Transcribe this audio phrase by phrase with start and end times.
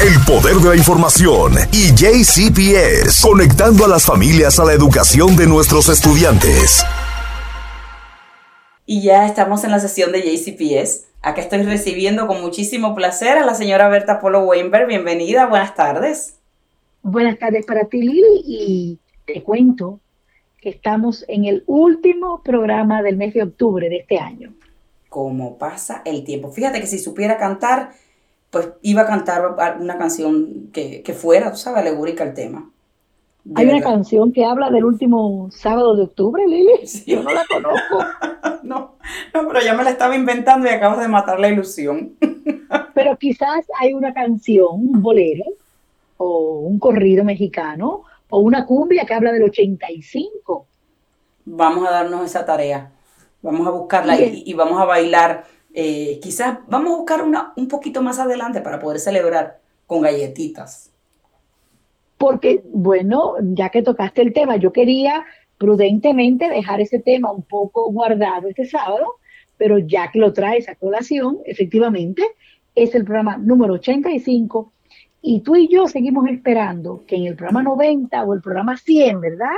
[0.00, 5.48] El poder de la información y JCPS, conectando a las familias a la educación de
[5.48, 6.84] nuestros estudiantes.
[8.86, 11.08] Y ya estamos en la sesión de JCPS.
[11.20, 14.86] Acá estoy recibiendo con muchísimo placer a la señora Berta Polo Weinberg.
[14.86, 16.36] Bienvenida, buenas tardes.
[17.02, 19.98] Buenas tardes para ti, Lili, y te cuento
[20.60, 24.54] que estamos en el último programa del mes de octubre de este año.
[25.08, 26.52] ¿Cómo pasa el tiempo?
[26.52, 27.90] Fíjate que si supiera cantar,
[28.50, 32.70] pues iba a cantar una canción que, fuera, tú sabes, alegórica al tema.
[33.54, 36.80] Hay una canción que habla del último sábado de octubre, Lili.
[37.06, 38.04] Yo no la conozco.
[38.62, 38.96] no,
[39.34, 42.14] no, pero ya me la estaba inventando y acabas de matar la ilusión.
[42.94, 45.44] pero quizás hay una canción, un bolero,
[46.18, 50.66] o un corrido mexicano, o una cumbia que habla del 85.
[51.46, 52.90] Vamos a darnos esa tarea.
[53.40, 55.44] Vamos a buscarla y, vamos a bailar.
[55.80, 60.90] Eh, quizás vamos a buscar una un poquito más adelante para poder celebrar con galletitas.
[62.16, 65.24] Porque, bueno, ya que tocaste el tema, yo quería
[65.56, 69.06] prudentemente dejar ese tema un poco guardado este sábado,
[69.56, 72.24] pero ya que lo traes a colación, efectivamente,
[72.74, 74.72] es el programa número 85
[75.22, 79.20] y tú y yo seguimos esperando que en el programa 90 o el programa 100,
[79.20, 79.54] ¿verdad?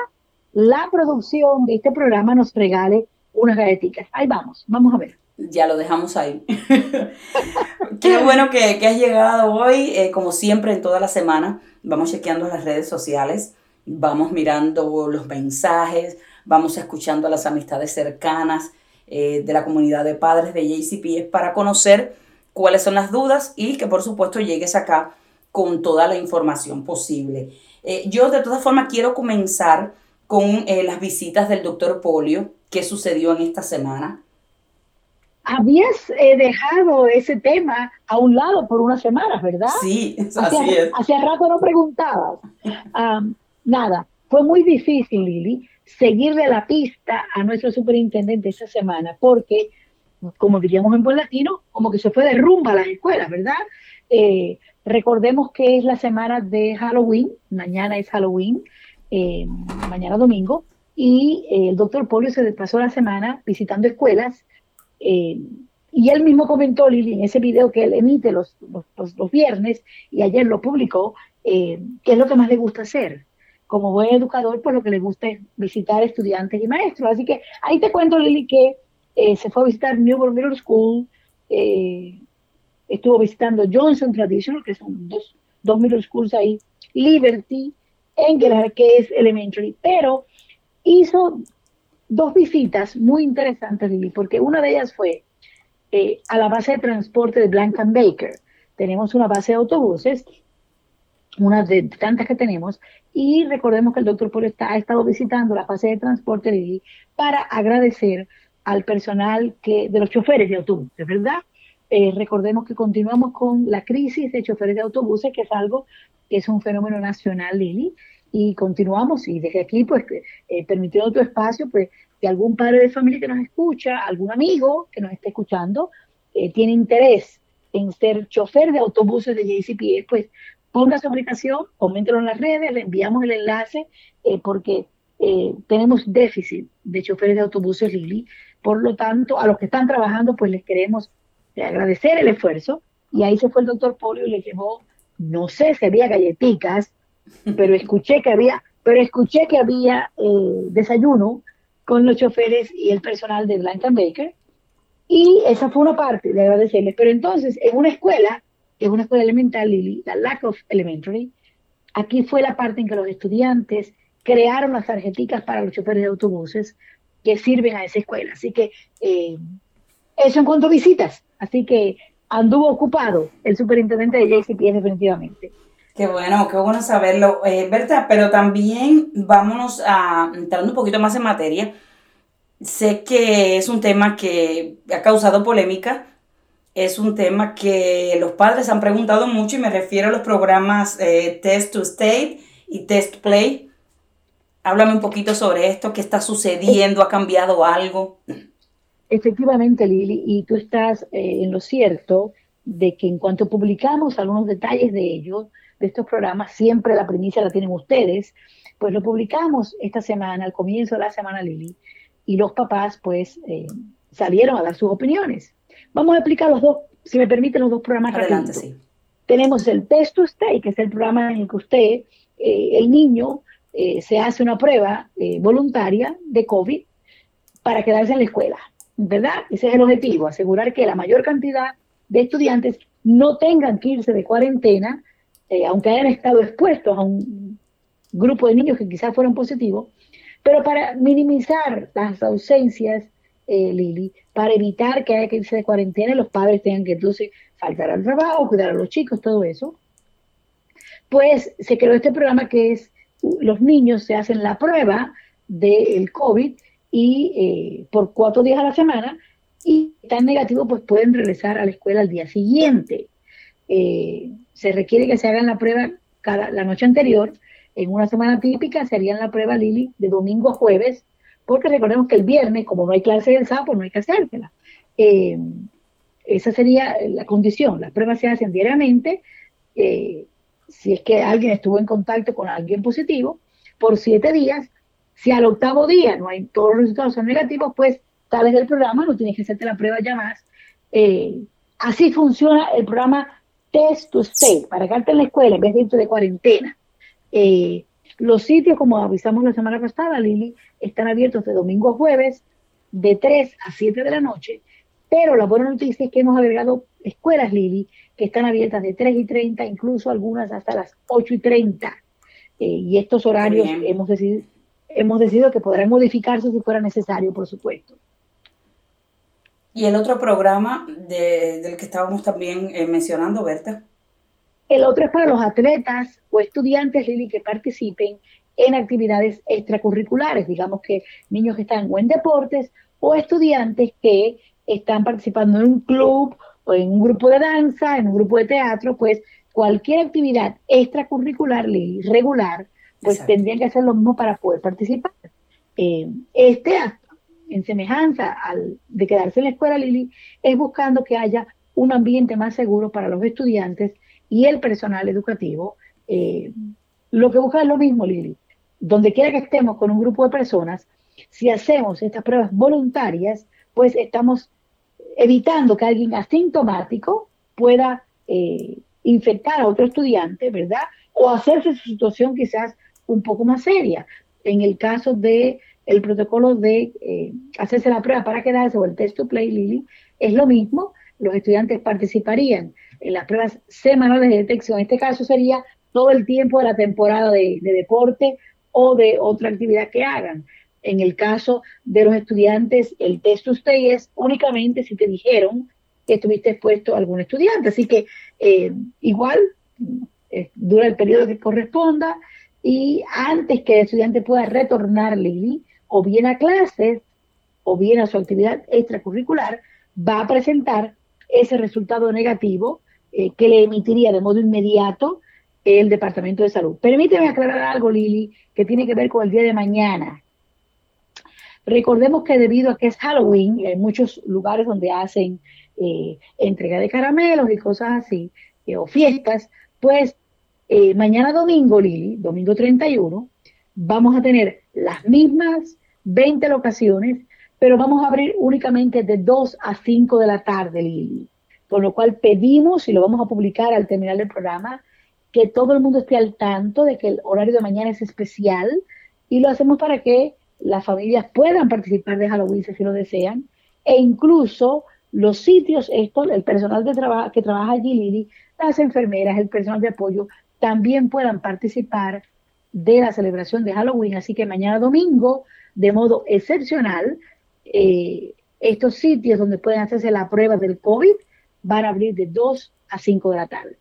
[0.52, 4.06] La producción de este programa nos regale unas galletitas.
[4.12, 5.20] Ahí vamos, vamos a ver.
[5.48, 6.44] Ya lo dejamos ahí.
[8.00, 11.60] Qué bueno que, has llegado hoy, eh, como siempre en toda la semana.
[11.82, 13.54] Vamos chequeando las redes sociales,
[13.86, 18.72] vamos mirando los mensajes, vamos escuchando a las amistades cercanas
[19.06, 22.16] eh, de la comunidad de padres de JCP para conocer
[22.52, 25.14] cuáles son las dudas y que por supuesto llegues acá
[25.52, 27.58] con toda la información posible.
[27.82, 29.94] Eh, yo de todas formas quiero comenzar
[30.26, 34.22] con las visitas del doctor Polio ¿Qué sucedió en esta semana?
[35.58, 39.68] Habías eh, dejado ese tema a un lado por unas semanas, ¿verdad?
[39.80, 40.90] Sí, así es.
[40.94, 42.38] Hace rato no preguntabas.
[43.64, 49.70] nada, fue muy difícil, Lili, seguirle la pista a nuestro superintendente esta semana, porque,
[50.38, 53.58] como diríamos en buen latino, como que se fue de rumba a las escuelas, ¿verdad?
[54.08, 58.62] Eh, recordemos que es la semana de Halloween, mañana es Halloween,
[59.10, 59.46] eh,
[59.88, 64.44] mañana domingo, y eh, el doctor Polio se pasó la semana visitando escuelas
[65.00, 65.40] eh,
[65.92, 68.56] y él mismo comentó, Lili, en ese video que él emite los,
[68.96, 73.24] los, viernes y ayer lo publicó, eh, qué es lo que más le gusta hacer.
[73.66, 77.10] Como buen educador, pues lo que le gusta es visitar estudiantes y maestros.
[77.12, 78.76] Así que ahí te cuento, Lili, que
[79.36, 81.06] se fue a visitar Newborn Middle School,
[82.90, 86.58] estuvo visitando Johnson Traditional, que son dos, dos middle schools ahí,
[86.92, 87.72] Liberty,
[88.16, 90.26] Engler, que es elementary, pero
[90.84, 91.40] hizo
[92.10, 95.22] dos visitas muy interesantes, Lili, porque una de ellas fue
[95.92, 98.32] eh, a la base de transporte de Blank Baker.
[98.76, 100.24] Tenemos una base de autobuses,
[101.38, 102.80] una de tantas que tenemos,
[103.14, 106.82] y recordemos que el doctor Polo está, ha estado visitando la base de transporte Lili
[107.16, 108.28] para agradecer
[108.64, 111.38] al personal que, de los choferes de autobuses, ¿verdad?
[111.90, 115.86] Eh, recordemos que continuamos con la crisis de choferes de autobuses, que es algo
[116.28, 117.94] que es un fenómeno nacional, Lili,
[118.32, 120.04] y continuamos y desde aquí pues
[120.48, 121.88] eh, permitiendo tu espacio pues
[122.20, 125.90] que algún padre de familia que nos escucha, algún amigo que nos esté escuchando
[126.34, 127.40] eh, tiene interés
[127.72, 130.26] en ser chofer de autobuses de JCPS, pues
[130.72, 133.86] ponga su aplicación, coméntelo en las redes, le enviamos el enlace
[134.24, 134.86] eh, porque
[135.66, 138.24] tenemos déficit de choferes de autobuses Lili,
[138.62, 141.10] por lo tanto a los que están trabajando pues les queremos
[141.56, 142.82] agradecer el esfuerzo.
[143.12, 144.80] Y ahí se fue el doctor Polio y le llevó,
[145.18, 146.94] no sé había galletitas,
[147.56, 151.42] pero escuché que había, pero escuché que había eh, desayuno
[151.84, 154.34] con los choferes y el personal de Blanca Baker,
[155.08, 156.94] y esa fue una parte de agradecerles.
[156.96, 158.44] Pero entonces, en una escuela,
[158.78, 161.32] que es una escuela elemental, Lily, la Lack of Elementary,
[161.94, 163.92] aquí fue la parte en que los estudiantes
[164.22, 166.76] crearon las tarjeticas para los choferes de autobuses
[167.24, 168.34] que sirven a esa escuela.
[168.34, 168.70] Así que
[169.00, 169.36] eh,
[170.16, 171.24] eso en cuanto a visitas.
[171.40, 171.96] Así que
[172.28, 175.50] anduvo ocupado el superintendente de JCPS definitivamente.
[175.94, 181.16] Qué bueno, qué bueno saberlo, eh, Berta, pero también vámonos a entrando un poquito más
[181.16, 181.74] en materia.
[182.60, 186.06] Sé que es un tema que ha causado polémica,
[186.74, 190.98] es un tema que los padres han preguntado mucho y me refiero a los programas
[191.00, 192.38] eh, Test to State
[192.68, 193.70] y Test Play.
[194.62, 198.18] Háblame un poquito sobre esto, qué está sucediendo, ha cambiado algo.
[199.08, 202.32] Efectivamente, Lili, y tú estás eh, en lo cierto
[202.64, 205.46] de que en cuanto publicamos algunos detalles de ellos,
[205.80, 208.34] de estos programas, siempre la primicia la tienen ustedes,
[208.78, 211.74] pues lo publicamos esta semana, al comienzo de la semana Lili,
[212.26, 213.66] y los papás pues eh,
[214.12, 215.54] salieron a dar sus opiniones.
[215.92, 218.14] Vamos a explicar los dos, si me permiten, los dos programas.
[218.14, 218.76] Adelante, sí.
[219.26, 222.02] Tenemos el Test to Stay, que es el programa en el que usted,
[222.38, 223.42] eh, el niño,
[223.72, 226.82] eh, se hace una prueba eh, voluntaria de COVID
[227.62, 228.56] para quedarse en la escuela,
[228.96, 229.44] ¿verdad?
[229.50, 231.74] Ese es el objetivo, asegurar que la mayor cantidad
[232.08, 235.04] de estudiantes no tengan que irse de cuarentena,
[235.66, 237.58] aunque hayan estado expuestos a un
[238.12, 239.88] grupo de niños que quizás fueron positivos,
[240.42, 243.04] pero para minimizar las ausencias,
[243.46, 247.30] Lili, para evitar que haya que irse de cuarentena y los padres tengan que entonces
[247.56, 249.74] faltar al trabajo, cuidar a los chicos, todo eso,
[251.08, 252.92] pues se creó este programa que es
[253.40, 255.12] los niños se hacen la prueba
[255.48, 256.54] del COVID
[256.90, 259.18] y eh, por cuatro días a la semana
[259.64, 263.08] y están negativos pues pueden regresar a la escuela al día siguiente.
[263.72, 265.90] Eh, se requiere que se hagan la prueba
[266.22, 267.32] cada, la noche anterior.
[267.76, 271.04] En una semana típica se harían la prueba Lili de domingo a jueves,
[271.46, 274.00] porque recordemos que el viernes, como no hay clase del sábado, pues no hay que
[274.00, 274.50] hacérsela.
[274.98, 275.38] Eh,
[276.24, 277.80] esa sería la condición.
[277.80, 279.22] Las pruebas se hacen diariamente.
[279.76, 280.26] Eh,
[280.68, 283.38] si es que alguien estuvo en contacto con alguien positivo,
[283.78, 284.68] por siete días.
[285.14, 288.66] Si al octavo día no hay todos los resultados son negativos, pues tal es el
[288.66, 290.44] programa, no tienes que hacerte la prueba ya más.
[291.78, 293.39] Así funciona el programa
[293.70, 296.76] Test to Stay, para quedarte en la escuela en vez de irte de cuarentena.
[297.32, 297.84] Eh,
[298.18, 302.42] los sitios, como avisamos la semana pasada, Lili, están abiertos de domingo a jueves,
[302.92, 304.62] de 3 a 7 de la noche,
[305.08, 309.16] pero la buena noticia es que hemos agregado escuelas, Lili, que están abiertas de 3
[309.16, 311.96] y 30, incluso algunas hasta las 8 y 30.
[312.58, 314.42] Eh, y estos horarios hemos decidido,
[314.88, 317.94] hemos decidido que podrán modificarse si fuera necesario, por supuesto.
[319.72, 323.84] ¿Y el otro programa del que estábamos también eh, mencionando, Berta?
[324.68, 328.18] El otro es para los atletas o estudiantes, Lili, que participen
[328.56, 335.02] en actividades extracurriculares, digamos que niños que están o en deportes o estudiantes que están
[335.04, 338.96] participando en un club o en un grupo de danza, en un grupo de teatro,
[338.96, 341.66] pues cualquier actividad extracurricular
[342.04, 342.66] regular,
[343.00, 345.12] pues tendrían que hacer lo mismo para poder participar.
[345.76, 346.76] Eh, este
[347.50, 350.10] en semejanza al de quedarse en la escuela, Lili,
[350.42, 353.92] es buscando que haya un ambiente más seguro para los estudiantes
[354.28, 355.76] y el personal educativo.
[356.08, 356.52] Eh,
[357.10, 358.36] lo que busca es lo mismo, Lili.
[358.78, 360.86] Donde quiera que estemos con un grupo de personas,
[361.28, 364.48] si hacemos estas pruebas voluntarias, pues estamos
[365.16, 370.82] evitando que alguien asintomático pueda eh, infectar a otro estudiante, ¿verdad?
[371.12, 372.74] O hacerse su situación quizás
[373.06, 374.06] un poco más seria.
[374.44, 378.94] En el caso de el protocolo de eh, hacerse la prueba para quedarse o el
[378.94, 379.84] test to play, Lily,
[380.18, 380.92] es lo mismo.
[381.18, 384.78] Los estudiantes participarían en las pruebas semanales de detección.
[384.78, 388.38] En este caso sería todo el tiempo de la temporada de deporte
[388.72, 390.44] o de otra actividad que hagan.
[390.82, 395.68] En el caso de los estudiantes, el test usted es únicamente si te dijeron
[396.06, 397.68] que estuviste expuesto a algún estudiante.
[397.68, 398.06] Así que
[398.38, 399.38] eh, igual
[400.30, 402.16] eh, dura el periodo que corresponda
[402.62, 407.02] y antes que el estudiante pueda retornar, Lili, o bien a clases
[407.64, 409.60] o bien a su actividad extracurricular,
[409.96, 410.94] va a presentar
[411.28, 412.80] ese resultado negativo
[413.12, 415.20] eh, que le emitiría de modo inmediato
[415.64, 416.76] el Departamento de Salud.
[416.76, 420.22] Permíteme aclarar algo, Lili, que tiene que ver con el día de mañana.
[421.66, 425.40] Recordemos que debido a que es Halloween, hay muchos lugares donde hacen
[425.76, 428.30] eh, entrega de caramelos y cosas así,
[428.66, 429.50] eh, o fiestas,
[429.80, 430.16] pues
[430.94, 433.28] mañana domingo, Lili, domingo 31,
[433.74, 437.18] vamos a tener las mismas 20 locaciones,
[437.58, 441.28] pero vamos a abrir únicamente de 2 a 5 de la tarde, Lili.
[441.68, 444.82] Con lo cual pedimos, y lo vamos a publicar al terminar el programa,
[445.32, 448.68] que todo el mundo esté al tanto de que el horario de mañana es especial
[449.28, 453.44] y lo hacemos para que las familias puedan participar de Halloween si lo desean,
[453.84, 458.28] e incluso los sitios, esto, el personal de trabajo que trabaja allí, Lili,
[458.58, 460.28] las enfermeras, el personal de apoyo,
[460.58, 462.22] también puedan participar
[462.72, 464.16] de la celebración de Halloween.
[464.16, 467.18] Así que mañana domingo, de modo excepcional,
[467.64, 471.14] eh, estos sitios donde pueden hacerse la prueba del COVID
[471.62, 473.76] van a abrir de 2 a 5 de la tarde.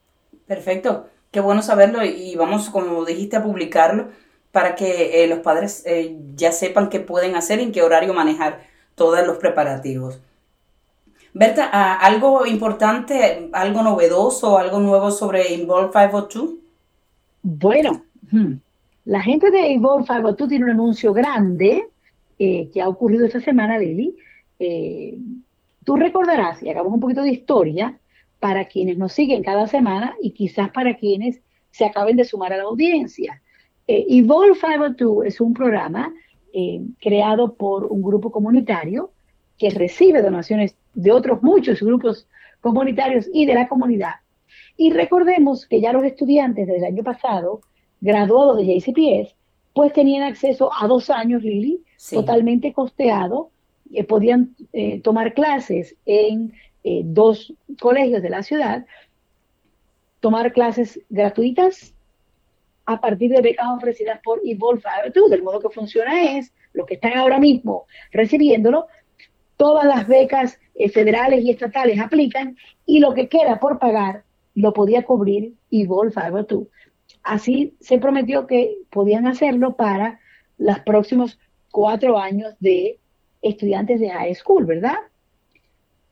[0.47, 4.09] Perfecto, qué bueno saberlo y vamos, como dijiste, a publicarlo
[4.51, 8.13] para que eh, los padres eh, ya sepan qué pueden hacer y en qué horario
[8.13, 8.61] manejar
[8.95, 10.19] todos los preparativos.
[11.33, 16.49] Berta, ¿algo importante, algo novedoso, algo nuevo sobre Involve 502?
[17.43, 18.53] Bueno, hmm,
[19.09, 21.89] la gente de Involve 502 tiene un anuncio grande
[22.37, 24.15] eh, que ha ocurrido esta semana, Lili.
[25.83, 27.97] tú recordarás, y hagamos un poquito de historia,
[28.39, 32.57] para quienes nos siguen cada semana y quizás para quienes se acaben de sumar a
[32.57, 33.41] la audiencia.
[33.87, 36.13] Eh, Evolve 502 es un programa
[36.53, 39.11] eh, creado por un grupo comunitario
[39.57, 42.27] que recibe donaciones de otros muchos grupos
[42.61, 44.15] comunitarios y de la comunidad.
[44.77, 47.61] Y recordemos que ya los estudiantes del año pasado,
[48.01, 49.35] graduados de JCPS,
[49.73, 53.51] pues tenían acceso a dos años, Lili, totalmente costeado,
[53.91, 56.53] eh, podían eh, tomar clases en
[56.83, 58.85] eh, dos colegios de la ciudad,
[60.19, 61.93] tomar clases gratuitas
[62.85, 64.83] a partir de becas ofrecidas por Evolve
[65.29, 68.87] Del modo que funciona es, los que están ahora mismo recibiéndolo,
[69.57, 70.59] todas las becas
[70.93, 74.23] federales y estatales aplican y lo que queda por pagar
[74.55, 76.45] lo podía cubrir Evolve Fiber
[77.23, 80.19] Así se prometió que podían hacerlo para
[80.57, 81.39] los próximos
[81.71, 82.99] cuatro años de
[83.41, 84.97] estudiantes de high school, ¿verdad?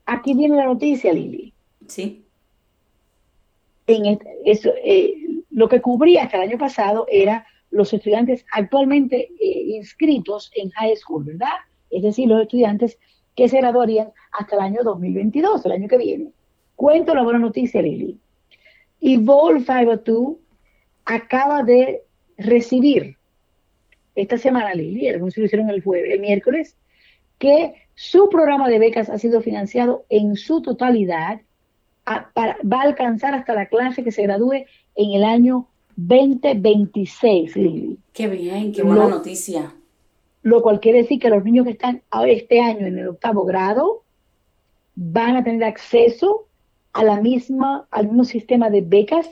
[0.06, 1.52] Aquí viene la noticia, Lili.
[1.86, 2.24] Sí.
[3.86, 5.14] En eso, eh,
[5.50, 10.96] lo que cubría hasta el año pasado era los estudiantes actualmente eh, inscritos en high
[10.96, 11.56] school, ¿verdad?
[11.90, 12.98] Es decir, los estudiantes
[13.34, 16.32] que se graduarían hasta el año 2022, el año que viene.
[16.74, 18.18] Cuento la buena noticia, Lili.
[19.00, 20.36] Y Vol 502
[21.08, 22.02] acaba de
[22.36, 23.16] recibir
[24.14, 26.76] esta semana, Lili, el anuncio lo hicieron el jueves, el miércoles,
[27.38, 31.40] que su programa de becas ha sido financiado en su totalidad,
[32.06, 34.64] va a alcanzar hasta la clase que se gradúe
[34.96, 37.98] en el año 2026, Lili.
[38.12, 39.72] Qué bien, qué buena noticia.
[40.42, 44.02] Lo cual quiere decir que los niños que están este año en el octavo grado
[44.94, 46.48] van a tener acceso
[46.92, 49.26] a la misma, al mismo sistema de becas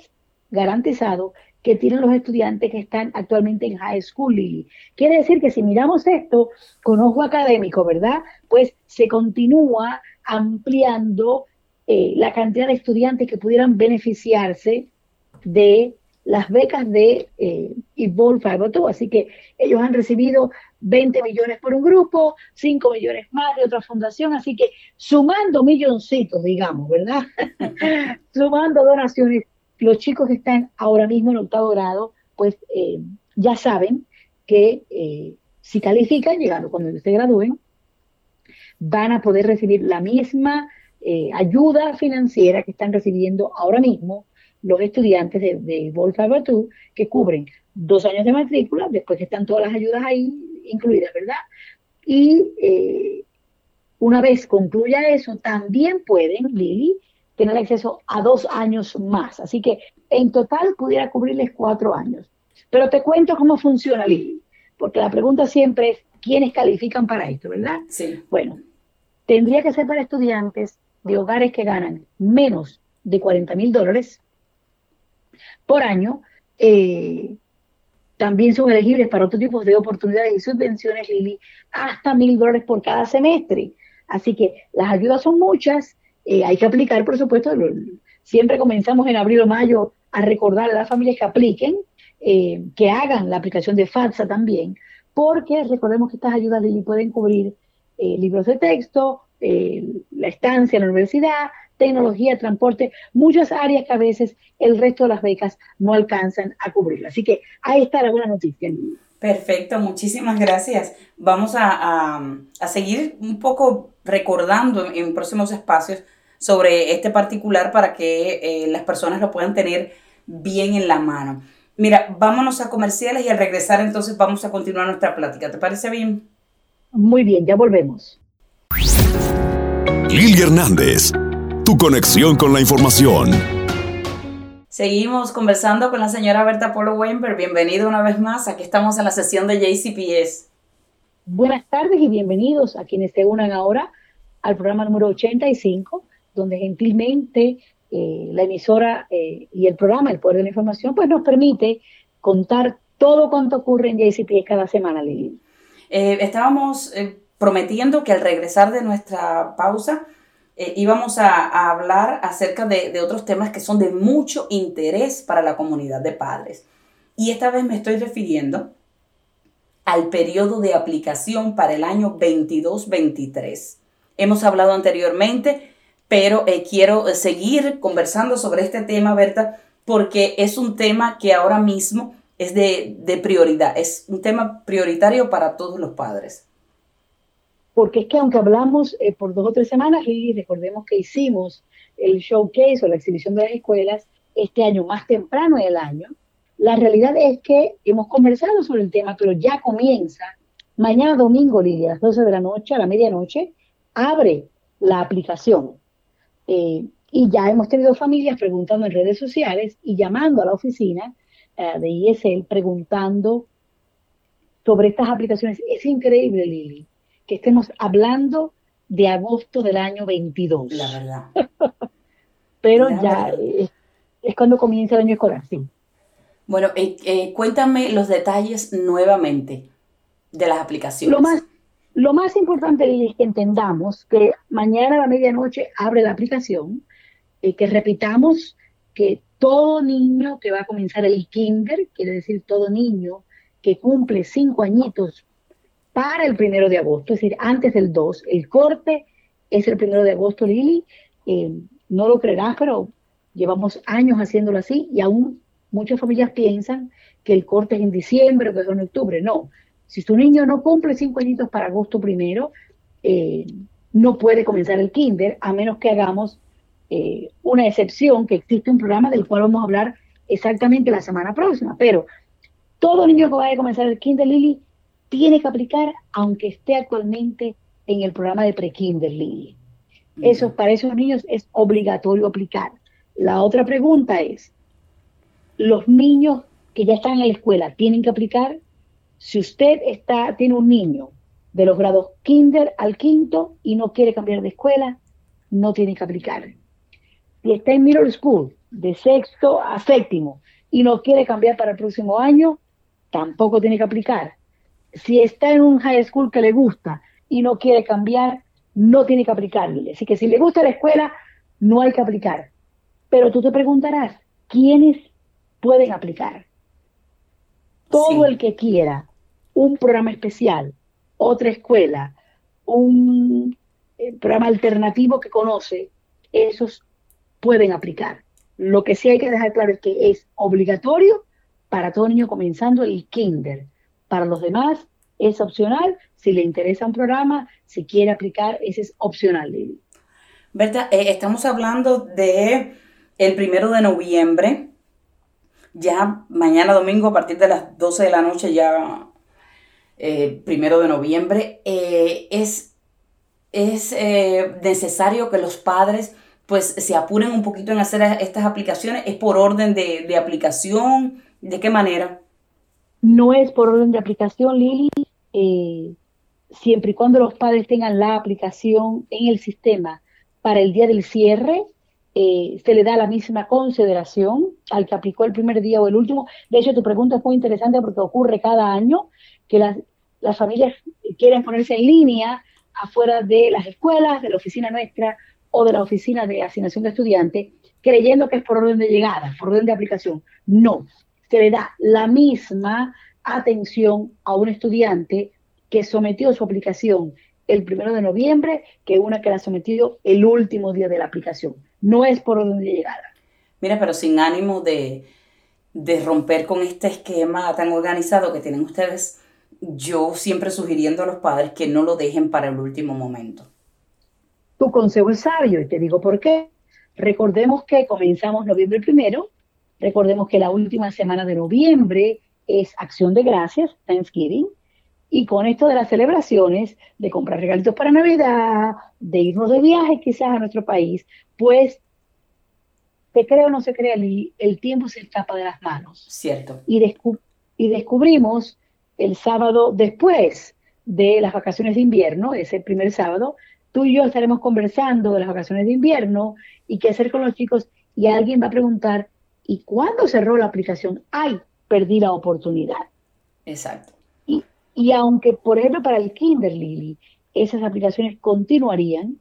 [0.51, 1.35] garantizado
[1.67, 4.69] que tienen los estudiantes que están actualmente en high school, Lili.
[4.95, 6.51] Quiere decir que si miramos esto
[6.85, 8.21] con ojo académico, ¿verdad?
[8.47, 11.47] Pues se continúa ampliando
[11.89, 14.87] eh, la cantidad de estudiantes que pudieran beneficiarse
[15.43, 18.89] de las becas de eh, Evolve 502.
[18.89, 19.27] Así que
[19.59, 24.35] ellos han recibido 20 millones por un grupo, 5 millones más de otra fundación.
[24.35, 27.23] Así que sumando milloncitos, digamos, ¿verdad?
[28.33, 29.43] sumando donaciones,
[29.79, 33.01] los chicos que están ahora mismo en octavo grado, pues eh,
[33.35, 34.07] ya saben
[34.47, 37.59] que eh, si califican, llegando cuando se gradúen,
[38.79, 40.69] van a poder recibir la misma
[41.01, 44.27] eh, ayuda financiera que están recibiendo ahora mismo
[44.63, 46.29] los estudiantes de, de Volta
[46.95, 50.33] que cubren dos años de matrícula, después que están todas las ayudas ahí
[50.65, 51.37] incluidas, ¿verdad?
[52.05, 52.53] Y
[53.99, 56.97] una vez concluya eso, también pueden, Lili,
[57.37, 59.41] tener acceso a dos años más.
[59.41, 59.79] Así que
[60.11, 62.29] en total pudiera cubrirles cuatro años.
[62.71, 64.43] Pero te cuento cómo funciona, Lili,
[64.77, 67.79] porque la pregunta siempre es, ¿quiénes califican para esto, verdad?
[67.89, 68.25] Sí.
[68.31, 68.59] Bueno,
[69.27, 74.21] tendría que ser para estudiantes de hogares que ganan menos de 40 mil dólares
[75.67, 76.23] por año.
[76.59, 77.37] Eh,
[78.17, 81.39] también son elegibles para otro tipo de oportunidades y subvenciones, Lili,
[81.71, 83.73] hasta mil dólares por cada semestre.
[84.09, 87.53] Así que las ayudas son muchas eh, hay que aplicar, por supuesto,
[88.25, 91.77] siempre comenzamos en abril o mayo a recordar a las familias que apliquen,
[92.21, 94.75] eh, que hagan la aplicación de FATSA también,
[95.15, 97.55] porque recordemos que estas ayudas pueden cubrir
[97.99, 103.99] eh, libros de texto, la estancia en la universidad, tecnología, transporte, muchas áreas que a
[103.99, 107.07] veces el resto de las becas no alcanzan a cubrir.
[107.07, 108.71] Así que ahí está la buena noticia.
[109.19, 110.97] Perfecto, muchísimas gracias.
[111.19, 112.17] Vamos a,
[112.59, 116.03] a seguir un poco recordando en próximos espacios
[116.39, 119.93] sobre este particular para que eh, las personas lo puedan tener
[120.27, 121.43] bien en la mano.
[121.77, 125.51] Mira, vámonos a comerciales y al regresar entonces vamos a continuar nuestra plática.
[125.51, 126.29] ¿Te parece bien?
[126.91, 128.19] Muy bien, ya volvemos.
[130.09, 131.13] Lili Hernández,
[131.65, 133.31] tu conexión con la información.
[134.69, 137.37] Seguimos conversando con la señora Berta Polo Weinberg.
[137.37, 138.49] Bienvenido una vez más.
[138.49, 140.49] Aquí estamos en la sesión de JCPS.
[141.25, 143.91] Buenas tardes y bienvenidos a quienes se unan ahora
[144.43, 146.05] al programa número 85
[146.37, 147.59] donde gentilmente
[147.91, 151.81] eh, la emisora eh, y el programa, el Poder de la Información, pues nos permite
[152.21, 155.39] contar todo cuanto ocurre en JCP cada semana, Lili.
[155.91, 156.93] Eh, estábamos
[157.39, 160.07] prometiendo que al regresar de nuestra pausa
[160.57, 165.57] íbamos a, hablar acerca de, de otros temas que son de mucho interés para la
[165.57, 166.65] comunidad de padres.
[167.15, 168.71] Y esta vez me estoy refiriendo
[169.85, 173.77] al periodo de aplicación para el año 22-23.
[174.17, 175.76] Hemos hablado anteriormente
[176.09, 181.33] pero eh, quiero eh, seguir conversando sobre este tema, Berta, porque es un tema que
[181.33, 186.47] ahora mismo es de, prioridad, es un tema prioritario para todos los padres.
[187.75, 191.63] Porque es que aunque hablamos eh, por dos o tres semanas, y recordemos que hicimos
[191.97, 196.09] el showcase o la exhibición de las escuelas este año más temprano en el año,
[196.59, 200.25] la realidad es que hemos conversado sobre el tema, pero ya comienza
[200.77, 203.53] mañana domingo, Lidia, a las 12 de la noche, a la medianoche,
[203.95, 204.49] abre
[204.81, 205.77] la aplicación
[206.47, 211.15] eh, Y ya hemos tenido familias preguntando en redes sociales y llamando a la oficina
[211.57, 213.47] eh, de ISL preguntando
[214.65, 215.63] sobre estas aplicaciones.
[215.69, 216.87] Es increíble, Lili,
[217.27, 218.53] que estemos hablando
[218.89, 220.73] de agosto del año 22.
[220.73, 221.25] La verdad.
[222.61, 223.33] Pero ya
[224.23, 225.61] Es, cuando comienza el año escolar, sí.
[226.47, 229.69] Bueno, eh, eh, cuéntame los detalles nuevamente
[230.33, 231.17] de las aplicaciones.
[231.17, 231.45] Lo más,
[231.97, 236.83] lo más importante es que entendamos que mañana a la medianoche abre la aplicación,
[237.41, 238.57] y que repitamos
[238.93, 243.25] que todo niño que va a comenzar el kinder, quiere decir todo niño
[243.63, 245.25] que cumple cinco añitos
[245.95, 249.07] para el primero de agosto, es decir, antes del 2, el corte
[249.49, 250.85] es el primero de agosto, Lili.
[251.25, 251.51] Eh,
[251.89, 252.91] no lo creerás, pero
[253.33, 256.91] llevamos años haciéndolo así y aún muchas familias piensan
[257.25, 259.23] que el corte es en diciembre o que es en octubre.
[259.23, 259.51] No,
[259.87, 262.53] si tu niño no cumple cinco añitos para agosto primero,
[263.03, 263.47] eh,
[263.93, 266.39] no puede comenzar el kinder a menos que hagamos
[266.91, 269.95] eh, una excepción, que existe un programa del cual vamos a hablar
[270.29, 271.77] exactamente la semana próxima.
[271.79, 272.07] Pero
[272.79, 274.61] todo niño que vaya a comenzar el kinder, Lili,
[275.09, 277.55] tiene que aplicar aunque esté actualmente
[277.87, 279.57] en el programa de pre-kinder, Lili.
[280.23, 282.73] Eso, para esos niños es obligatorio aplicar.
[283.17, 284.53] La otra pregunta es,
[285.59, 286.43] ¿los niños
[286.75, 288.59] que ya están en la escuela tienen que aplicar?
[289.19, 291.11] Si usted está, tiene un niño
[291.53, 294.99] de los grados kinder al quinto y no quiere cambiar de escuela,
[295.51, 296.45] no tiene que aplicar.
[297.43, 301.77] Si está en middle school, de sexto a séptimo, y no quiere cambiar para el
[301.77, 302.59] próximo año,
[303.11, 304.35] tampoco tiene que aplicar.
[304.93, 308.43] Si está en un high school que le gusta y no quiere cambiar,
[308.75, 309.93] no tiene que aplicarle.
[309.93, 311.13] Así que si le gusta la escuela,
[311.61, 312.51] no hay que aplicar.
[313.09, 314.19] Pero tú te preguntarás,
[314.49, 314.99] ¿quiénes
[315.61, 316.46] pueden aplicar?
[317.97, 319.07] Todo el que quiera
[319.55, 320.75] un programa especial,
[321.17, 322.15] otra escuela,
[322.67, 323.57] un
[323.99, 325.91] eh, programa alternativo que conoce,
[326.33, 326.83] esos
[327.41, 328.23] pueden aplicar.
[328.59, 331.25] Lo que sí hay que dejar claro es que es obligatorio
[331.69, 333.67] para todo niño comenzando el kinder.
[334.09, 334.87] Para los demás
[335.19, 335.97] es opcional.
[336.17, 339.55] Si le interesa un programa, si quiere aplicar, ese es opcional.
[340.53, 342.75] Berta, eh, estamos hablando de
[343.19, 344.71] el primero de noviembre.
[345.79, 349.09] Ya mañana domingo a partir de las 12 de la noche, ya
[349.99, 352.75] eh, primero de noviembre, eh, es,
[353.53, 353.93] es
[354.63, 356.15] necesario que los padres
[356.47, 359.03] pues se apuren un poquito en hacer estas aplicaciones?
[359.07, 361.23] ¿Es por orden de, aplicación?
[361.41, 362.21] ¿De qué manera?
[363.03, 364.89] No es por orden de aplicación, Lili.
[365.33, 365.95] Eh,
[366.51, 370.03] siempre y cuando los padres tengan la aplicación en el sistema
[370.41, 371.65] para el día del cierre,
[372.19, 375.97] eh, se le da la misma consideración al que aplicó el primer día o el
[375.97, 376.27] último.
[376.49, 379.11] De hecho, tu pregunta es muy interesante porque ocurre cada año
[379.47, 379.77] que las,
[380.23, 380.75] las familias
[381.19, 385.19] quieren ponerse en línea afuera de las escuelas, de la oficina nuestra
[385.51, 387.53] o de la oficina de asignación de estudiantes,
[387.83, 390.23] creyendo que es por orden de llegada, por orden de aplicación.
[390.47, 390.87] No,
[391.29, 395.33] se le da la misma atención a un estudiante
[395.69, 397.13] que sometió su aplicación
[397.47, 401.66] el primero de noviembre que una que la sometido el último día de la aplicación.
[401.81, 403.03] No es por orden de llegada.
[403.61, 405.05] Mira, pero sin ánimo de,
[405.73, 409.21] de romper con este esquema tan organizado que tienen ustedes,
[409.61, 413.45] yo siempre sugiriendo a los padres que no lo dejen para el último momento.
[414.59, 416.51] Tu consejo es sabio y te digo por qué.
[416.97, 419.31] Recordemos que comenzamos noviembre primero,
[419.79, 424.49] recordemos que la última semana de noviembre es Acción de Gracias, Thanksgiving,
[425.11, 430.01] y con esto de las celebraciones, de comprar regalitos para Navidad, de irnos de viaje
[430.01, 431.07] quizás a nuestro país,
[431.39, 431.81] pues
[433.15, 436.05] se cree o no se cree, el, tiempo se escapa de las manos.
[436.11, 436.61] Cierto.
[436.67, 436.97] Y,
[437.57, 438.59] y descubrimos
[438.99, 443.37] el sábado después de las vacaciones de invierno, ese primer sábado,
[443.73, 446.35] tú y yo estaremos conversando de las vacaciones de invierno
[446.67, 449.09] y qué hacer con los chicos y alguien va a preguntar,
[449.47, 451.03] ¿y cuándo cerró la aplicación?
[451.11, 451.41] ¡Ay!
[451.69, 452.77] Perdí la oportunidad.
[453.47, 453.96] Exacto.
[454.77, 456.99] Y, aunque, por ejemplo, para el Kinder Lily,
[457.33, 459.19] esas aplicaciones continuarían,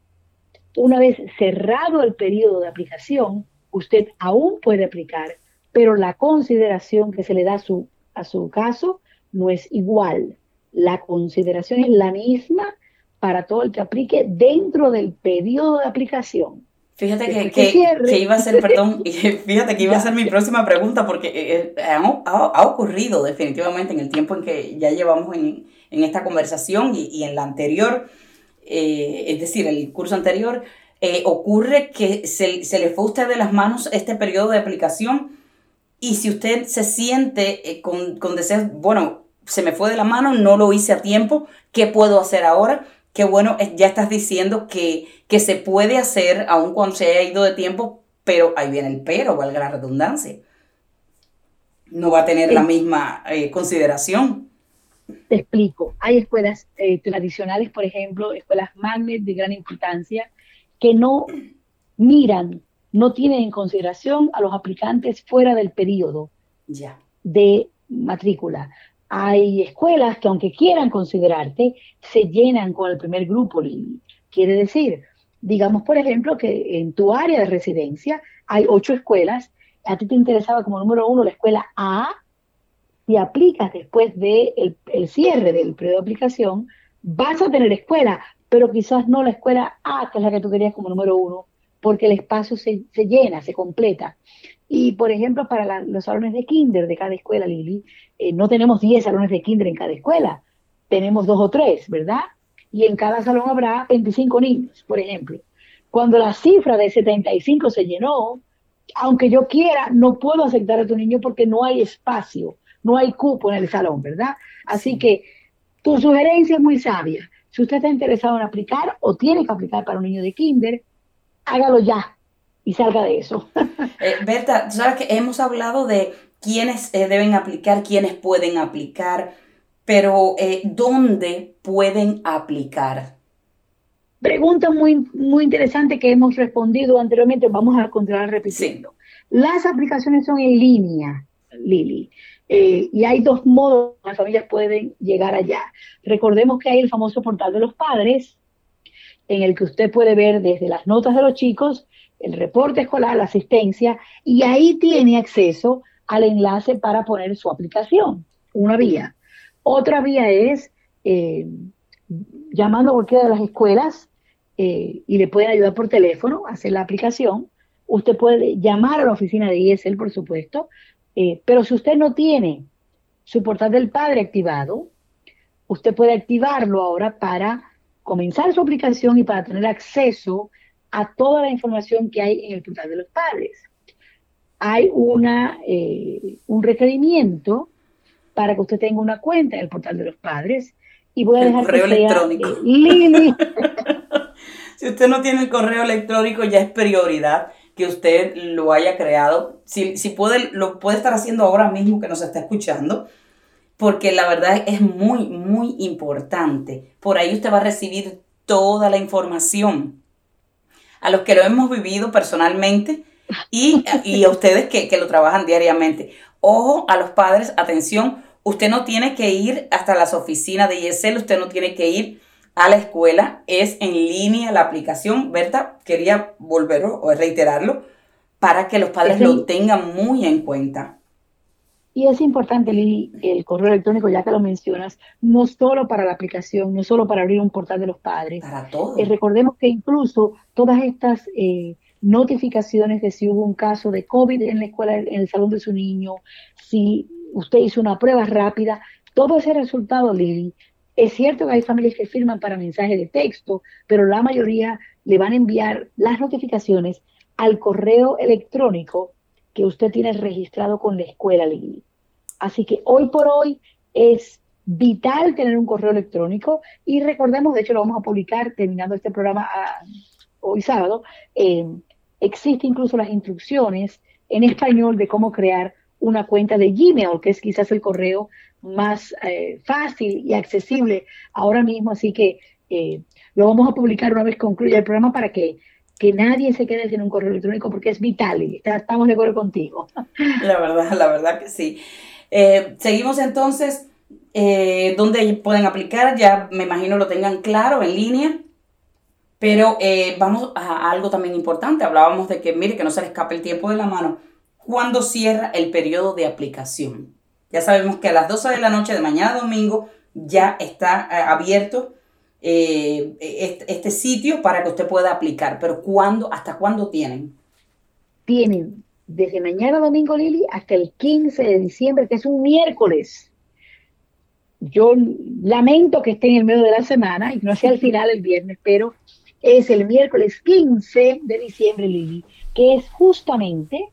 [0.76, 5.38] una vez cerrado el periodo de aplicación, usted aún puede aplicar,
[5.72, 9.00] pero la consideración que se le da a su, a su caso
[9.32, 10.38] no es igual.
[10.74, 12.76] La consideración es la misma
[13.22, 16.68] para todo el que aplique dentro del periodo de aplicación.
[16.98, 19.04] Fíjate que, que, iba a ser, perdón,
[19.46, 21.84] fíjate que iba a ser mi próxima pregunta porque eh, eh,
[22.26, 27.36] ha, ocurrido definitivamente en el tiempo en que ya llevamos en, esta conversación y, en
[27.36, 28.08] la anterior,
[28.66, 30.64] eh, es decir, el curso anterior,
[31.24, 35.38] ocurre que se, se, le fue a usted de las manos este periodo de aplicación
[36.00, 40.34] y si usted se siente con, con deseos, bueno, se me fue de la mano,
[40.34, 42.88] no lo hice a tiempo, ¿qué puedo hacer ahora?
[43.16, 47.44] Qué bueno, ya estás diciendo que, que se puede hacer aun cuando se haya ido
[47.44, 50.36] de tiempo, pero ahí viene el pero, valga la redundancia.
[51.86, 54.50] No va a tener la misma eh, consideración.
[55.30, 55.96] Te explico.
[56.00, 60.30] Hay escuelas eh, tradicionales, por ejemplo, escuelas magnet de gran importancia,
[60.78, 61.26] que no
[61.96, 66.32] miran, no tienen en consideración a los aplicantes fuera del periodo
[66.68, 67.00] ya.
[67.24, 68.72] de matrícula.
[69.10, 73.62] Hay escuelas que aunque quieran considerarte, se llenan con el primer grupo.
[74.30, 75.04] Quiere decir,
[75.42, 79.52] digamos por ejemplo que en tu área de residencia hay ocho escuelas,
[79.86, 82.10] a ti te interesaba como número uno la escuela A,
[83.06, 86.68] si aplicas después del de el cierre del periodo de aplicación,
[87.04, 90.50] vas a tener escuela, pero quizás no la escuela A, que es la que tú
[90.50, 91.46] querías como número uno,
[91.80, 94.18] porque el espacio se, se llena, se completa.
[94.68, 97.84] Y, por ejemplo, para los salones de kinder de cada escuela, Lili,
[98.18, 100.42] eh, no tenemos 10 salones de kinder en cada escuela,
[100.90, 102.22] tenemos dos o tres, ¿verdad?
[102.72, 105.40] Y en cada salón habrá 25 niños, por ejemplo.
[105.92, 108.42] Cuando la cifra de 75 se llenó,
[108.96, 113.14] aunque yo quiera, no puedo aceptar a tu niño porque no hay espacio, no hay
[113.14, 114.36] cupo en el salón, ¿verdad?
[114.66, 115.24] Así que
[115.82, 117.30] tu sugerencia es muy sabia.
[117.50, 120.84] Si usted está interesado en aplicar o tiene que aplicar para un niño de kinder,
[121.46, 122.15] hágalo ya
[122.66, 123.48] y salga de eso.
[124.02, 129.36] Eh, Berta, sabes que hemos hablado de quiénes eh, deben aplicar, quiénes pueden aplicar,
[129.86, 133.16] pero eh, ¿dónde pueden aplicar?
[134.20, 138.96] Pregunta muy, muy interesante que hemos respondido anteriormente, vamos a continuar repitiendo.
[139.30, 142.12] Las aplicaciones son en línea, Lili.
[142.48, 145.62] y hay dos modos que las familias pueden llegar allá.
[146.04, 148.38] Recordemos que hay el famoso portal de los padres,
[149.28, 151.88] en el que usted puede ver desde las notas de los chicos
[152.20, 158.26] el reporte escolar, la asistencia, y ahí tiene acceso al enlace para poner su aplicación,
[158.54, 159.16] una vía.
[159.64, 160.72] Otra vía es
[161.04, 161.48] eh,
[162.52, 164.10] llamando a cualquiera de las escuelas
[164.58, 167.48] eh, y le pueden ayudar por teléfono a hacer la aplicación.
[167.88, 170.70] Usted puede llamar a la oficina de ISL, por supuesto,
[171.16, 172.66] eh, pero si usted no tiene
[173.24, 174.88] su portal del padre activado,
[175.68, 177.64] usted puede activarlo ahora para
[178.04, 180.56] comenzar su aplicación y para tener acceso a
[181.18, 183.52] toda la información que hay en el portal de los padres.
[184.60, 187.70] Hay una, eh, un requerimiento
[188.34, 190.74] para que usted tenga una cuenta en el portal de los padres
[191.14, 192.50] y voy a dejar correo que electrónico.
[192.50, 193.36] Sea, Lili.
[194.78, 199.62] si usted no tiene el correo electrónico ya es prioridad que usted lo haya creado.
[199.66, 203.08] Si, si puede, lo puede estar haciendo ahora mismo que nos está escuchando,
[203.78, 206.96] porque la verdad es muy, muy importante.
[207.00, 210.02] Por ahí usted va a recibir toda la información
[211.06, 213.04] a los que lo hemos vivido personalmente
[213.52, 213.86] y,
[214.26, 216.16] a ustedes que, lo trabajan diariamente.
[216.42, 221.18] Ojo a los padres, atención, usted no tiene que ir hasta las oficinas de ISL,
[221.18, 222.22] usted no tiene que ir
[222.56, 225.32] a la escuela, es en línea la aplicación.
[225.32, 227.84] Berta, quería volverlo o reiterarlo
[228.40, 230.98] para que los padres lo tengan muy en cuenta.
[231.98, 236.12] Y es importante, Lili, el correo electrónico, ya que lo mencionas, no solo para la
[236.12, 238.42] aplicación, no solo para abrir un portal de los padres.
[238.42, 238.98] Para todo.
[238.98, 244.42] Eh, recordemos que incluso todas estas eh, notificaciones de si hubo un caso de COVID
[244.42, 246.16] en la escuela, en el salón de su niño,
[246.62, 248.82] si usted hizo una prueba rápida,
[249.14, 250.54] todo ese resultado, Lili,
[250.98, 255.18] es cierto que hay familias que firman para mensajes de texto, pero la mayoría le
[255.18, 257.02] van a enviar las notificaciones
[257.38, 259.14] al correo electrónico
[259.56, 261.82] que usted tiene registrado con la escuela, Lili.
[262.40, 263.62] Así que hoy por hoy
[263.94, 268.96] es vital tener un correo electrónico y recordemos, de hecho lo vamos a publicar terminando
[268.96, 269.80] este programa ah,
[270.42, 271.66] hoy sábado, eh,
[272.20, 277.40] existe incluso las instrucciones en español de cómo crear una cuenta de Gmail, que es
[277.40, 278.30] quizás el correo
[278.62, 282.40] más eh, fácil y accesible ahora mismo, así que
[282.70, 283.02] eh,
[283.36, 285.60] lo vamos a publicar una vez concluya el programa para que
[285.98, 289.34] que nadie se quede sin un correo electrónico porque es vital y estamos de acuerdo
[289.34, 289.88] contigo.
[290.42, 291.82] La verdad, la verdad que sí.
[292.32, 293.88] Eh, seguimos entonces,
[294.34, 296.18] eh, ¿dónde pueden aplicar?
[296.18, 298.40] Ya me imagino lo tengan claro en línea.
[299.40, 301.84] Pero eh, vamos a algo también importante.
[301.84, 304.18] Hablábamos de que, mire, que no se le escape el tiempo de la mano.
[304.58, 307.14] ¿Cuándo cierra el periodo de aplicación?
[307.52, 311.94] Ya sabemos que a las 12 de la noche de mañana domingo ya está abierto
[312.48, 313.16] eh,
[313.68, 315.58] este, sitio para que usted pueda aplicar.
[315.60, 317.34] Pero ¿cuándo, hasta cuándo tienen?
[318.26, 323.32] Tienen desde mañana domingo, Lili, hasta el 15 de diciembre, que es un miércoles.
[324.60, 324.94] Yo
[325.42, 328.22] lamento que esté en el medio de la semana y no sea al final el
[328.22, 328.94] viernes, pero
[329.42, 333.90] es el miércoles 15 de diciembre, Lili, que es justamente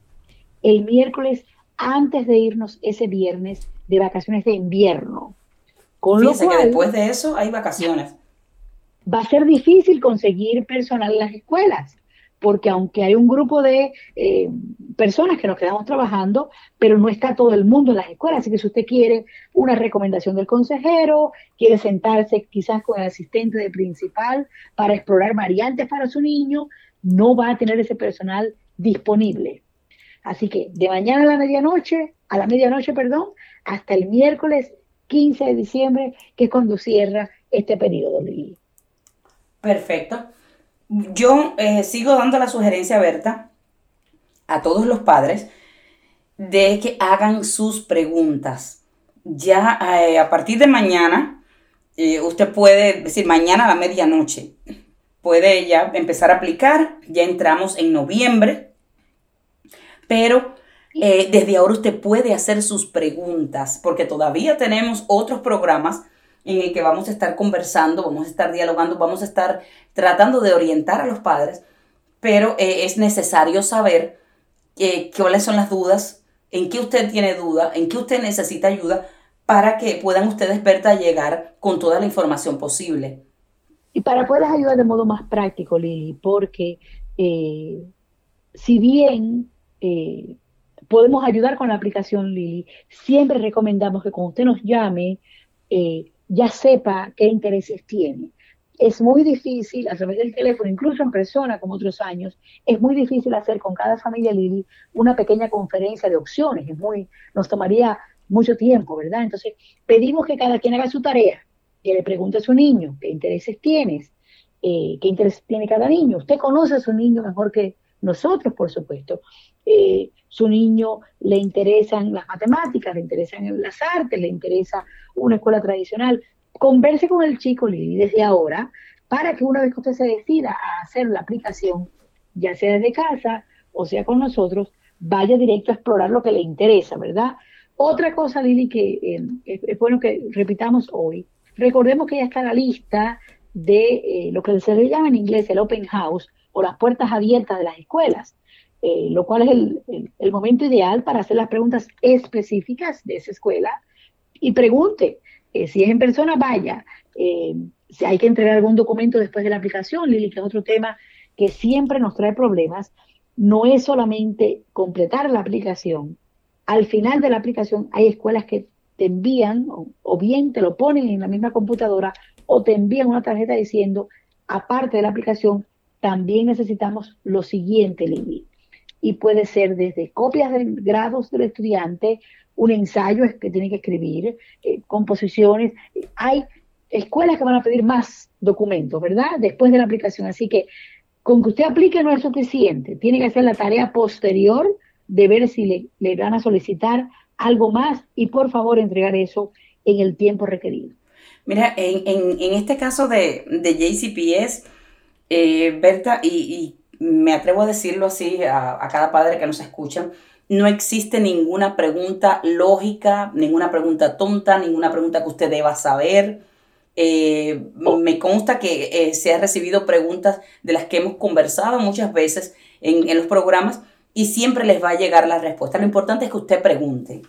[0.62, 1.46] el miércoles
[1.78, 5.34] antes de irnos ese viernes de vacaciones de invierno.
[6.00, 8.14] Con lo cual, que después de eso hay vacaciones.
[9.12, 11.96] Va a ser difícil conseguir personal en las escuelas
[12.42, 14.50] porque aunque hay un grupo de eh,
[14.96, 18.40] personas que nos quedamos trabajando, pero no está todo el mundo en las escuelas.
[18.40, 23.56] Así que si usted quiere una recomendación del consejero, quiere sentarse quizás con el asistente
[23.58, 26.68] de principal para explorar variantes para su niño,
[27.02, 29.62] no va a tener ese personal disponible.
[30.24, 33.28] Así que de mañana a la medianoche, a la medianoche, perdón,
[33.64, 34.72] hasta el miércoles
[35.06, 38.61] 15 de diciembre, que es cuando cierra este periodo, Lili.
[39.62, 40.26] Perfecto.
[40.88, 43.50] Yo eh, sigo dando la sugerencia, Berta,
[44.48, 45.46] a todos los padres,
[46.36, 48.82] de que hagan sus preguntas.
[49.24, 51.42] Ya eh, a partir de mañana,
[51.96, 54.56] eh, usted puede decir mañana a la medianoche,
[55.22, 58.74] puede ya empezar a aplicar, ya entramos en noviembre,
[60.08, 60.56] pero
[60.94, 66.02] desde ahora usted puede hacer sus preguntas, porque todavía tenemos otros programas
[66.44, 70.40] en el que vamos a estar conversando, vamos a estar dialogando, vamos a estar tratando
[70.40, 71.62] de orientar a los padres,
[72.20, 74.18] pero eh, es necesario saber
[74.76, 79.08] eh, cuáles son las dudas, en qué usted tiene duda, en qué usted necesita ayuda
[79.46, 83.22] para que puedan ustedes, Berta, llegar con toda la información posible.
[83.92, 86.78] Y para poder ayudar de modo más práctico, Lili, porque
[87.18, 87.84] eh,
[88.54, 89.50] si bien
[90.88, 95.18] podemos ayudar con la aplicación Lili, siempre recomendamos que cuando usted nos llame,
[96.34, 98.30] ya sepa qué intereses tiene.
[98.78, 102.94] Es muy difícil a través del teléfono, incluso en persona como otros años, es muy
[102.94, 104.64] difícil hacer con cada familia Lili
[104.94, 106.66] una pequeña conferencia de opciones.
[106.70, 107.98] Es muy, nos tomaría
[108.30, 109.24] mucho tiempo, ¿verdad?
[109.24, 109.52] Entonces,
[109.84, 111.46] pedimos que cada quien haga su tarea,
[111.84, 114.10] que le pregunte a su niño qué intereses tienes,
[114.62, 116.16] eh, qué intereses tiene cada niño.
[116.16, 119.20] Usted conoce a su niño mejor que nosotros, por supuesto.
[119.66, 125.60] Eh, su niño le interesan las matemáticas, le interesan las artes, le interesa una escuela
[125.60, 126.22] tradicional.
[126.52, 128.70] Converse con el chico Lili desde ahora
[129.08, 131.90] para que una vez que usted se decida a hacer la aplicación,
[132.34, 136.40] ya sea desde casa o sea con nosotros, vaya directo a explorar lo que le
[136.40, 137.36] interesa, ¿verdad?
[137.76, 142.54] Otra cosa, Lili, que eh, es, bueno que repitamos hoy, recordemos que ya está la
[142.54, 143.18] lista
[143.54, 147.10] de eh, lo que se le llama en inglés el open house o las puertas
[147.12, 148.36] abiertas de las escuelas.
[148.84, 153.70] Eh, lo cual es el, momento ideal para hacer las preguntas específicas de esa escuela
[154.34, 155.20] y pregunte.
[155.54, 156.84] Eh, si es en persona, vaya.
[157.14, 157.54] Eh,
[157.90, 160.96] si hay que entregar algún documento después de la aplicación, Lili, que es otro tema
[161.36, 162.92] que siempre nos trae problemas,
[163.36, 166.18] no es solamente completar la aplicación.
[166.66, 168.66] Al final de la aplicación hay escuelas que
[168.96, 172.12] te envían o, bien te lo ponen en la misma computadora
[172.46, 174.08] o te envían una tarjeta diciendo,
[174.48, 175.66] aparte de la aplicación,
[176.00, 178.46] también necesitamos lo siguiente, Lili
[179.02, 182.20] y puede ser desde copias de grados del estudiante,
[182.54, 185.72] un ensayo que tiene que escribir, eh, composiciones.
[186.14, 186.44] Hay
[186.88, 189.32] escuelas que van a pedir más documentos, ¿verdad?
[189.38, 190.28] Después de la aplicación.
[190.28, 190.66] Así que
[191.24, 192.94] con que usted aplique no es suficiente.
[192.96, 198.04] Tiene que hacer la tarea posterior de ver si le, van a solicitar algo más
[198.14, 199.52] y por favor entregar eso
[199.84, 200.90] en el tiempo requerido.
[201.44, 204.64] Mira, en, en, este caso de, de JCPS,
[205.28, 210.10] eh, Berta, y, y me atrevo a decirlo así a, cada padre que nos escucha,
[210.48, 216.42] no existe ninguna pregunta lógica, ninguna pregunta tonta, ninguna pregunta que usted deba saber.
[216.94, 222.12] Eh, me consta que eh, se han recibido preguntas de las que hemos conversado muchas
[222.12, 223.80] veces en, los programas
[224.12, 225.78] y siempre les va a llegar la respuesta.
[225.78, 227.22] Lo importante es que usted pregunte.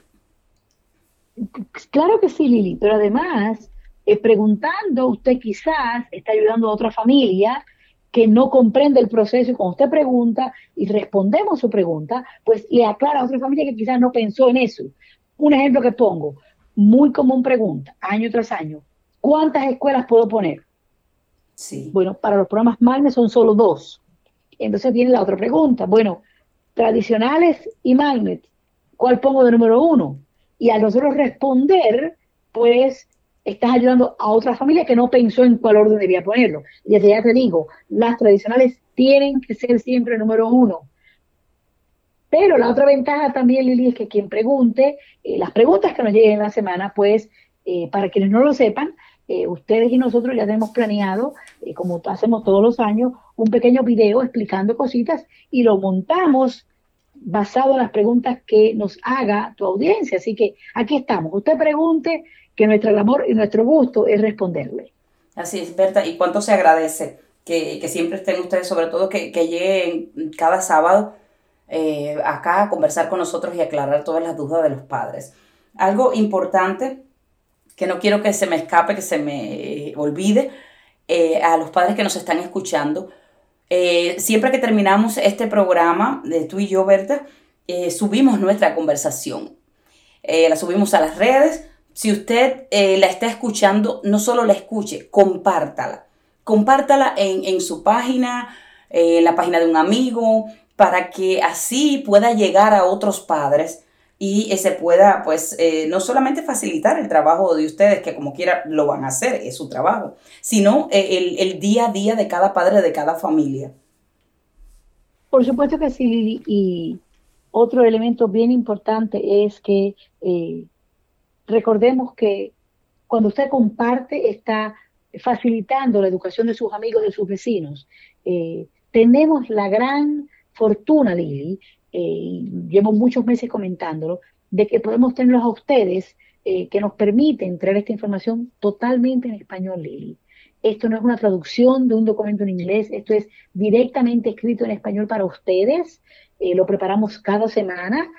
[1.89, 3.71] Claro que sí, Lili, pero además,
[4.05, 7.63] eh, preguntando, usted quizás está ayudando a otra familia
[8.13, 12.85] que no comprende el proceso y cuando usted pregunta y respondemos su pregunta, pues le
[12.85, 14.83] aclara a otra familia que quizás no pensó en eso.
[15.37, 16.35] Un ejemplo que pongo,
[16.75, 18.81] muy común pregunta, año tras año,
[19.19, 20.61] ¿cuántas escuelas puedo poner?
[21.55, 21.89] Sí.
[21.91, 23.99] Bueno, para los programas Magnet son solo dos.
[24.59, 26.21] Entonces viene la otra pregunta, bueno,
[26.75, 28.47] tradicionales y Magnet,
[28.95, 30.19] ¿cuál pongo de número uno?
[30.59, 32.15] Y al nosotros responder,
[32.51, 33.07] pues
[33.45, 36.63] estás ayudando a otra familia que no pensó en cuál orden debía ponerlo.
[36.85, 40.81] Y desde ya te digo, las tradicionales tienen que ser siempre el número uno.
[42.29, 46.13] Pero la otra ventaja también, Lili, es que quien pregunte, eh, las preguntas que nos
[46.13, 47.29] lleguen en la semana, pues,
[47.65, 48.95] eh, para quienes no lo sepan,
[49.27, 51.33] eh, ustedes y nosotros ya tenemos planeado,
[51.75, 56.65] como hacemos todos los años, un pequeño video explicando cositas y lo montamos
[57.13, 60.17] basado en las preguntas que nos haga tu audiencia.
[60.17, 61.31] Así que aquí estamos.
[61.33, 62.23] Usted pregunte,
[62.55, 64.91] que nuestro amor y nuestro gusto es responderle.
[65.35, 70.31] Así es, Berta, y cuánto se agradece que, siempre estén ustedes, sobre todo que, lleguen
[70.37, 71.15] cada sábado
[71.67, 75.33] eh, acá a conversar con nosotros y aclarar todas las dudas de los padres.
[75.75, 77.03] Algo importante
[77.75, 80.51] que no quiero que se me escape, que se me olvide,
[81.07, 83.09] eh, a los padres que nos están escuchando.
[83.69, 87.25] Eh, siempre que terminamos este programa, de tú y yo, Berta,
[87.67, 89.57] eh, subimos nuestra conversación.
[90.23, 91.65] la subimos a las redes.
[91.93, 96.05] Si usted la está escuchando, no solo la escuche, compártala.
[96.43, 98.55] Compártala en, en su página,
[98.89, 103.83] en la página de un amigo, para que así pueda llegar a otros padres
[104.25, 108.63] y se pueda, pues, eh, no solamente facilitar el trabajo de ustedes, que como quiera
[108.67, 112.53] lo van a hacer, es su trabajo, sino eh, el, día a día de cada
[112.53, 113.73] padre, de cada familia.
[115.29, 116.99] Por supuesto que sí, Y
[117.51, 120.67] otro elemento bien importante es que eh,
[121.47, 122.53] recordemos que
[123.07, 124.75] cuando usted comparte, está
[125.19, 127.87] facilitando la educación de sus amigos, de sus vecinos.
[128.91, 131.59] tenemos la gran fortuna, Lili,
[131.91, 137.57] eh, llevo muchos meses comentándolo, de que podemos tenerlos a ustedes eh, que nos permiten
[137.59, 140.17] traer esta información totalmente en español, Lili.
[140.61, 144.71] Esto no es una traducción de un documento en inglés, esto es directamente escrito en
[144.71, 146.01] español para ustedes.
[146.39, 148.09] Eh, lo preparamos cada semana,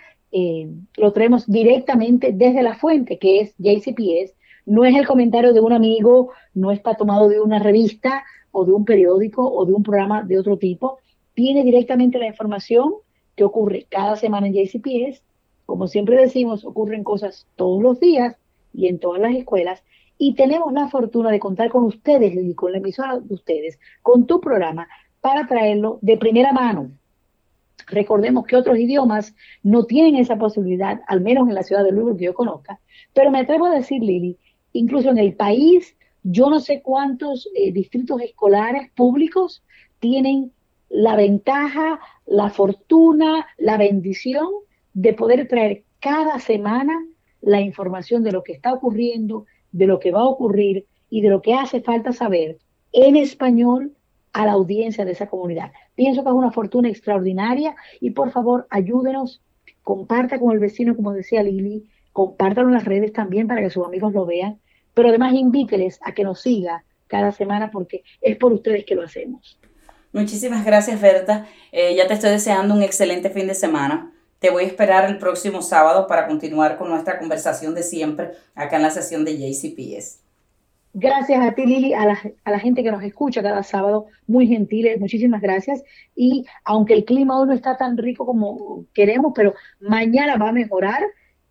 [0.97, 4.35] lo traemos directamente desde la fuente, que es JCPS.
[4.67, 8.73] No es el comentario de un amigo, no está tomado de una revista o de
[8.73, 10.99] un periódico o de un programa de otro tipo.
[11.37, 12.95] Viene directamente la información
[13.37, 15.23] que ocurre cada semana en JCPS.
[15.67, 18.37] Como siempre decimos, ocurren cosas todos los días
[18.73, 19.83] y en todas las escuelas.
[20.19, 24.41] Y tenemos la fortuna de contar con ustedes con la emisora de ustedes, con tu
[24.41, 24.89] programa,
[25.21, 26.91] para traerlo de primera mano.
[27.87, 32.19] Recordemos que otros idiomas no tienen esa posibilidad, al menos en la ciudad de Louisville
[32.19, 32.81] que yo conozca.
[33.13, 34.39] Pero me atrevo a decir, Lili,
[34.73, 39.63] incluso en el país, yo no sé cuántos eh, distritos escolares públicos
[40.01, 40.53] tienen
[40.89, 44.47] la ventaja, la fortuna, la bendición
[44.93, 46.95] de poder traer cada semana
[47.41, 51.29] la información de lo que está ocurriendo, de lo que va a ocurrir y de
[51.29, 52.59] lo que hace falta saber
[52.93, 53.93] en español
[54.35, 55.73] a la audiencia de esa comunidad.
[55.95, 59.41] Pienso que es una fortuna extraordinaria y por favor ayúdenos,
[59.83, 63.87] comparta con el vecino, como decía Lili, compártalo en las redes también para que sus
[63.87, 64.59] amigos lo vean,
[64.93, 69.03] pero además invíteles a que nos siga cada semana porque es por ustedes que lo
[69.03, 69.59] hacemos.
[70.13, 71.47] Muchísimas gracias, Berta.
[71.73, 74.13] Eh, ya te estoy deseando un excelente fin de semana.
[74.41, 78.77] Te voy a esperar el próximo sábado para continuar con nuestra conversación de siempre acá
[78.77, 80.24] en la sesión de JCPS.
[80.97, 84.47] Gracias a ti, Lili, a la, a la, gente que nos escucha cada sábado, muy
[84.47, 85.83] gentiles, muchísimas gracias.
[86.15, 90.53] Y aunque el clima hoy no está tan rico como queremos, pero mañana va a
[90.53, 91.03] mejorar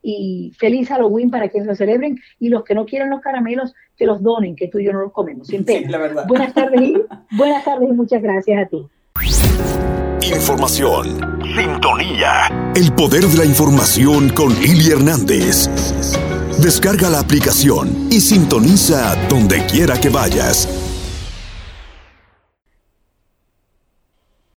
[0.01, 4.05] y feliz Halloween para quienes lo celebren y los que no quieran los caramelos que
[4.05, 5.97] los donen, que tú y yo no los comemos, sin pena.
[6.27, 6.95] Buenas tardes y,
[7.37, 8.85] buenas tardes y muchas gracias a ti.
[10.21, 11.41] Información.
[11.55, 12.71] Sintonía.
[12.75, 15.69] El poder de la información con Lili Hernández.
[16.63, 20.65] Descarga la aplicación y sintoniza donde quiera que vayas.